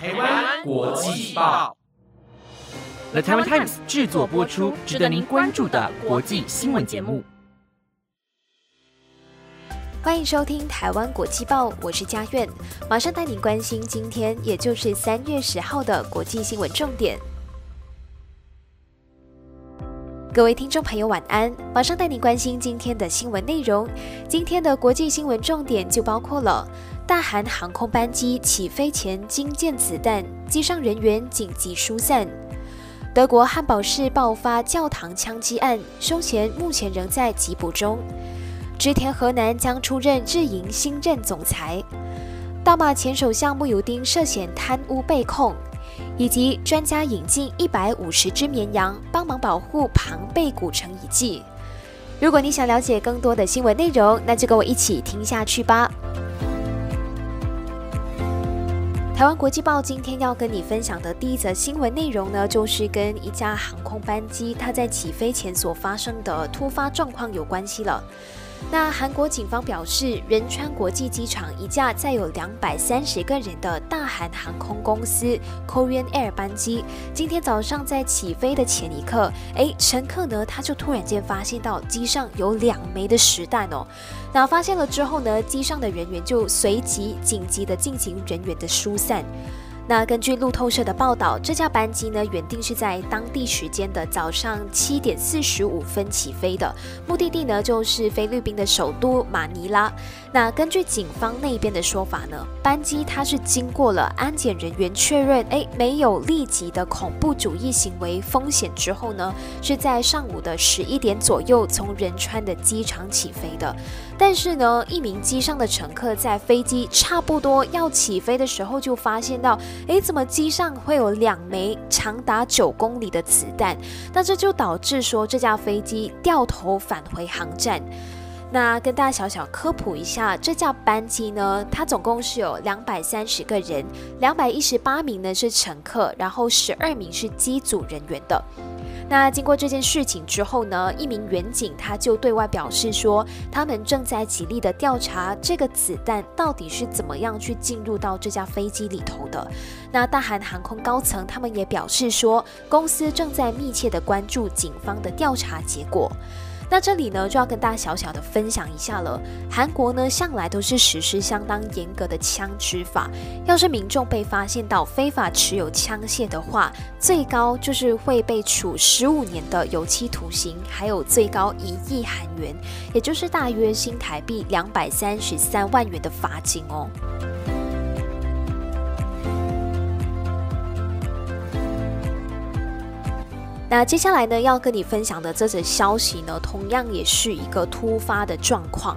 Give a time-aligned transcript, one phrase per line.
[0.00, 1.76] 台湾国际报
[3.12, 7.22] ，The Taiwan Times 制作播出，值得您关注的国际新闻节目。
[10.02, 12.48] 欢迎收听台湾国际报，我是嘉苑，
[12.88, 17.18] 马上带您关心今天，也就是三月十号的国际新闻重点。
[20.32, 21.52] 各位听众朋友，晚安！
[21.74, 23.86] 马上带您关心今天的新闻内容。
[24.28, 26.66] 今天的国际新闻重点就包括了：
[27.10, 32.24] 大韩航空班机起飞前惊见子弹，机上人员紧急疏散；
[33.12, 37.98] 德国汉堡市爆发教堂枪击案，凶嫌目前仍在缉捕中；
[38.78, 41.82] 织田河南将出任日营新任总裁；
[42.62, 45.52] 大马前首相穆尤丁涉嫌贪污被控。
[46.16, 51.42] 以及专家引进一百五十只绵羊，帮忙保护庞贝古城遗迹。
[52.20, 55.90] 如果你想了解更多的新闻内容，那就跟我一起听下去吧。
[59.20, 68.02] 台湾国际报今天要跟你分享的第一则新闻内容呢，就是跟一架航空班机它在起飞前所发生的突发状况有关系了。
[68.68, 83.84] 那韩国警方表示，仁川国际机场一架载有两百三十个人的大韩航空公司 Korean Air 班机，今天早上在起飞的前一刻，哎，乘客呢他就突然间发现到机上有两枚的实弹哦。
[84.32, 89.24] 那发现了之后呢，机上的人员就随即紧急的进行人员的疏散。
[89.90, 96.72] 那根据路透社的报道，这架班机呢原定是在当地时间的早上七点四十五分起飞的，
[97.08, 99.92] 目的地呢就是菲律宾的首都马尼拉。
[100.32, 113.74] 那根据警方那边的说法呢，班机它是经过了安检人员确认，哎，没有立即的恐怖主义行为风险之后呢，是在上午的十一点左右从仁川的机场起飞的。
[114.16, 119.58] 但是呢，一名机上的乘客在飞机差不多要起飞的时候就发现到。
[119.88, 123.76] 诶，怎么机上会有两枚长达九公里的子弹？
[124.12, 127.82] 那这就导致说这架飞机掉头返回航站。
[128.52, 133.84] 那跟大家小小科普一下，这架班机呢，它总共是有两百三十个人，
[134.18, 138.42] 两百一十八名呢是乘客，然后十二名是机组人员的。
[139.08, 149.48] 那经过这件事情之后呢，一名远警他就对外表示说，他们正在极力的调查这个子弹到底是怎么样去进入到这架飞机里头的。
[149.92, 156.10] 那大韩航空高层他们也表示说，公司正在密切的关注警方的调查结果。
[156.70, 159.20] 那这里呢，就要跟大家小小的分享一下了。
[159.50, 163.10] 韩国呢，向来都是实施相当严格的枪支法。
[163.44, 172.54] 要是民众被发现到非法持有枪械的话，最高就是会被处十五年的有期徒刑，还有最高一亿韩元，
[172.94, 176.88] 也就是大约新台币两百三十三万元的罚金哦。
[183.70, 188.96] 那接下来呢，要跟你分享的这则消息呢，同样也是一个突发的状况。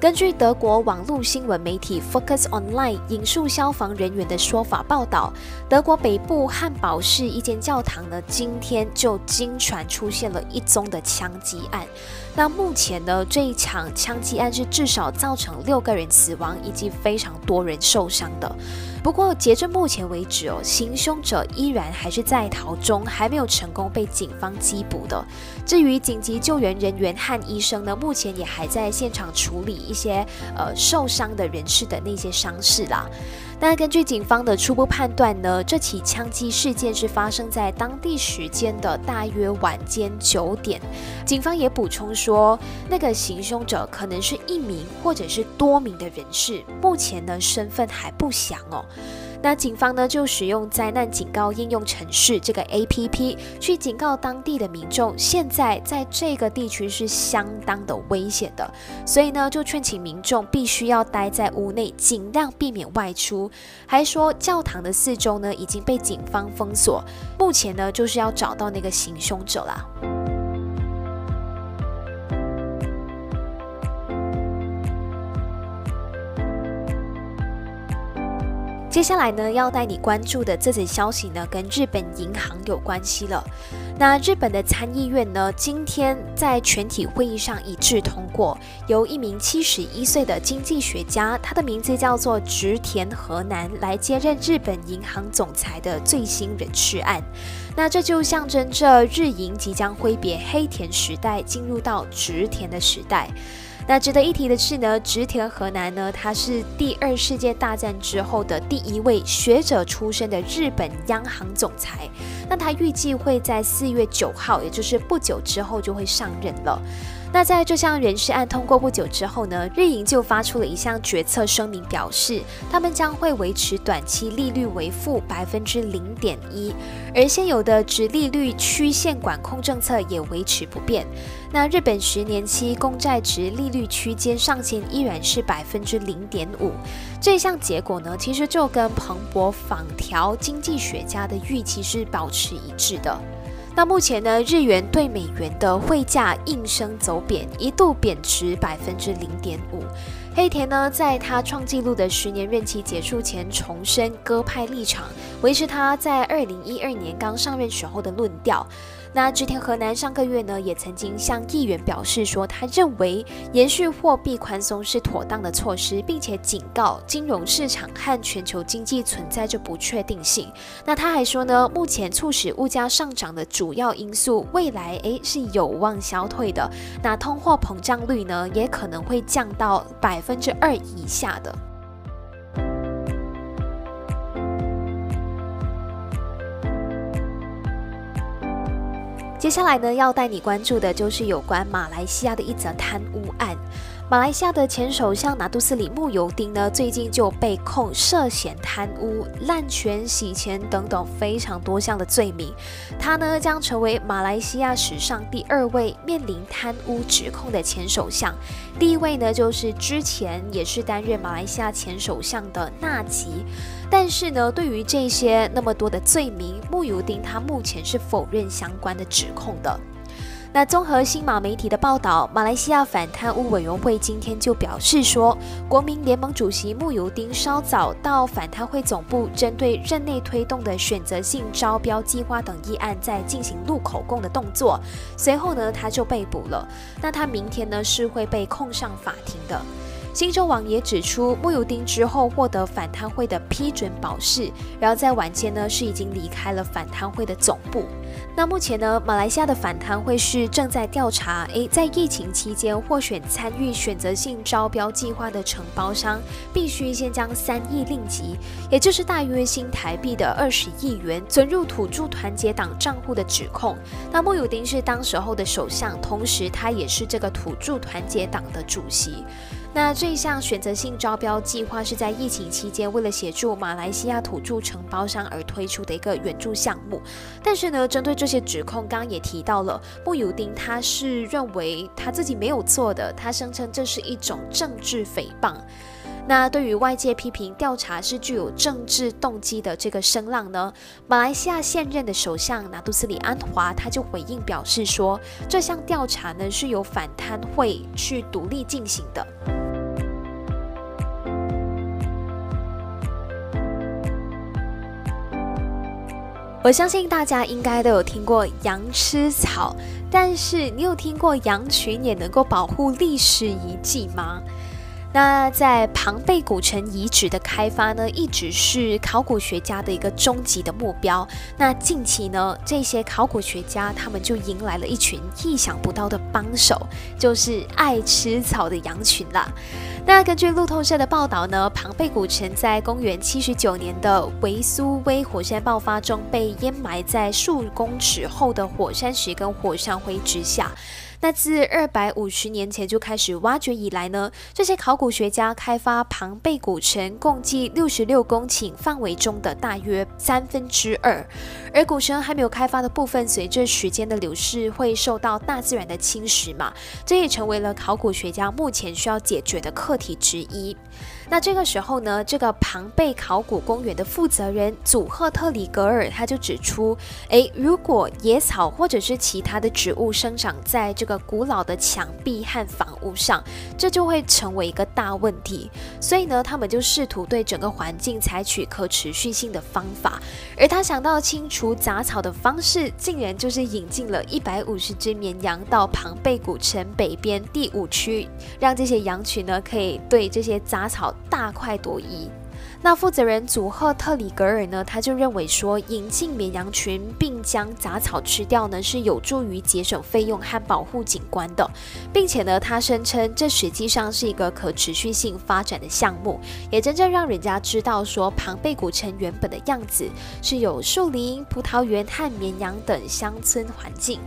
[0.00, 5.32] 根据德国网络新闻媒体 Focus Online 引述消防人员的说法报道，
[5.68, 11.86] 德国北部汉堡市一间教堂呢，今天就经传出现了一宗的枪击案。
[12.34, 18.56] 那目前呢，这一场枪击案是至少造成六个人死亡，以及非常多人受伤的。
[19.02, 25.24] 不过，截至目前为止哦，行凶者依然还是在逃中，还没有成功被警方缉捕的。
[25.64, 30.26] 至于紧急救援人员和医生呢，目前也还在现场处理一些
[30.56, 33.08] 呃受伤的人士的那些伤势啦。
[33.60, 40.80] 那根据警方的初步判断呢，这起枪击事件是发生在当地时间的大约晚间九点。
[41.26, 42.56] 警方也补充说，
[42.88, 48.84] 那个行凶者可能是一名或者是多名的人士，目前呢身份还不详哦。
[49.40, 58.68] 那警方呢就使用灾难警告应用程式这个 A P P 去警告当地的民众，现在在这个地区是相当的危险的，
[59.06, 63.48] 所以呢就劝请民众必须要待在屋内，尽量避免外出。
[63.86, 67.04] 还说教堂的四周呢已经被警方封锁，
[67.38, 70.17] 目前呢就是要找到那个行凶者啦。
[78.90, 83.44] 接下来呢，要带你关注的这则消息呢，跟日本银行有关系了。
[83.98, 88.56] 那日本的参议院呢，今天在全体会议上一致通过，
[88.86, 97.22] 由一名七十一岁的经济学家，他的名字叫做植田和南，来接任日本银行总裁的最新人事案。
[97.76, 103.28] 那这就象征着日银即将挥别黑田时代，进入到植田的时代。
[103.88, 112.06] 那值得一提的是呢，植田河南呢，他是第二世界大战之后的第一位学者出身的日本央行总裁。
[112.50, 116.78] 那他预计会在四月九号，也就是不久之后就会上任了。
[117.30, 126.74] 那在这项人事案通过不久之后呢，日银就发出了一项决策声明，表示他们将会维持短期利率为负百分之零点一，
[127.14, 131.06] 而现有的直利率曲线管控政策也维持不变。
[131.52, 136.72] 那日本十年期公债值利率区间上限依然是百分之零点五。
[137.20, 143.16] 这项结果呢，其实就跟彭博访调经济学家的预期是保持一致的。
[143.78, 149.84] 那目前呢，日元对美元的汇价应声走贬，一度贬值百分之零点五。
[150.34, 155.04] 黑田呢，在他创纪录的十年任期结束前，重申鸽派立场，
[155.42, 158.66] 维持他在二零一二年刚上任时候的论调。
[159.12, 170.52] 那织田河南上个月呢，也曾经向议员表示说，他认为延续货币宽松是妥当的措施，并且警告金融市场和全球经济存在着不确定性。
[170.84, 176.70] 那他还说呢，目前促使物价上涨的主要因素，未来诶是有望消退的。
[177.02, 181.54] 那通货膨胀率呢，也可能会降到百分之二以下的。
[189.38, 193.56] 接下来呢，要带你关注的就是有关马来西亚的一则贪污案。
[194.10, 202.52] 马来西亚的前首相拿督斯里慕尤丁呢，最近就被控涉嫌贪污、滥权、洗钱等等非常多项的罪名。
[202.98, 208.34] 他呢，将成为马来西亚史上第二位面临贪污指控的前首相。
[208.76, 213.44] 第一位呢，就是之前也是担任马来西亚前首相的纳吉。
[213.90, 219.78] 但是呢，对于这些那么多的罪名，穆尤丁他目前是否认相关的指控的。
[220.50, 225.36] 那综合新马媒体的报道，马来西亚反贪污委员会今天就表示说，
[225.68, 234.80] 国民联盟主席穆尤丁稍早到反贪会总部，针对任内推动的选择性招标计划等议案在进行录口供的动作。
[235.18, 236.66] 随后呢，他就被捕了。
[237.02, 239.60] 那他明天呢是会被控上法庭的。
[240.18, 244.50] 新州网也指出，穆尤丁之后获得反贪会的批准保释，
[244.80, 247.84] 然后在晚间呢是已经离开了反贪会的总部。
[248.34, 256.20] 那目前呢，马来西亚的反贪会是正在调查，诶，在疫情期间获选参与选择性招标计划的承包商，
[256.52, 258.36] 必须先将三亿令吉，
[258.72, 263.76] 也就是大约新台币的二十亿元，存入土著团结党账户的指控。
[264.10, 269.22] 那穆尤丁是当时候的首相，同时他也是这个土著团结党的主席。
[269.74, 277.00] 那这一项选择性招标计划是在疫情期间，为了协助马来西亚土著承包商而推出的一个援助项目。
[277.44, 285.54] 但是呢，针对这些指控，刚刚也提到了穆尤丁，他是认为他自己没有做的，他声称这是一种政治诽谤。
[286.26, 290.72] 那对于外界批评调查是具有政治动机的这个声浪呢，
[291.06, 299.26] 马来西亚现任的首相拿督斯里安华他就回应表示说，这项调查呢是由反贪会去独立进行的。
[306.68, 309.74] 我相信大家应该都有听过羊吃草，
[310.10, 314.38] 但是你有听过羊群也能够保护历史遗迹吗？
[315.10, 321.26] 那在庞贝古城遗址的开发呢，一直是考古学家的一个终极的目标。
[321.56, 326.78] 那近期呢，这些考古学家他们就迎来了一群意想不到的帮手，
[327.18, 329.50] 就是爱吃草的羊群啦。
[330.06, 340.70] 那根据路透社的报道呢，庞贝古城在公元七十九年的维苏威火山爆发中被淹埋在数公尺厚的火山石跟火山灰之下。
[341.20, 351.26] 那自二百五十年前就开始挖掘以来呢，这些考古学家开发庞贝古城共计六十六公顷范围中的大约三分之二，
[351.74, 356.72] 而古城还没有开发的部分，随着时间的流逝会受到大自然的侵蚀嘛，
[357.04, 360.76] 这也成为了考古学家目前需要解决的课题之一。
[361.30, 366.96] 那这个时候呢，这个庞贝考古公园的负责人祖赫特里格尔他就指出，
[367.28, 373.42] 诶，如果野草或者是其他的植物生长在这个古老的墙壁和房屋上，
[373.78, 375.70] 这就会成为一个大问题。
[376.00, 380.20] 所以呢，他们就试图对整个环境采取可持续性的方法。
[380.58, 388.28] 而他想到清除杂草的方式，竟然就是引进了一百五十只绵羊到庞贝古城北边第五区，
[388.60, 391.14] 让这些羊群呢可以对这些杂草。
[391.30, 392.28] 大快朵颐。
[392.80, 401.68] 那负责人祖赫特里格尔呢，他就认为说，引进绵羊群并将杂草吃掉呢，是有助于节省费用和保护景观的，
[402.12, 406.38] 并且呢，他声称这实际上是一个可持续性发展的项目，
[406.70, 410.08] 也真正让人家知道说，庞贝古城原本的样子
[410.40, 414.20] 是有树林、葡萄园和绵羊等乡村环境。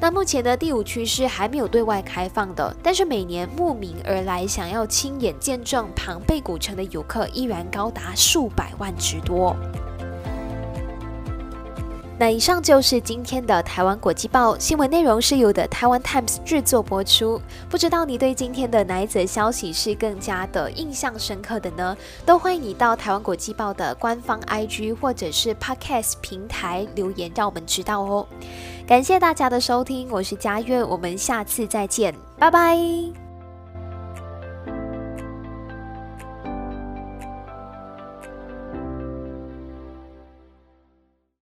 [0.00, 9.54] 那目前的第五区是还没有对外开放的，但是每年慕名而来想要亲眼见证庞贝古城的游客依然高达数百万之多。
[12.18, 17.40] 那以上就是今天的台湾国际报新闻内容，是由的台湾 Times 制作播出。
[17.70, 21.96] 不知道你对今天的哪一则消息是更加的印象深刻的呢？
[22.26, 28.26] 都欢迎你到台湾国际报的官方 IG 或者是 Podcast 平台留言，让我们知道哦。
[28.90, 32.76] 感谢大家的收听，我是佳苑，我们下次再见，拜拜。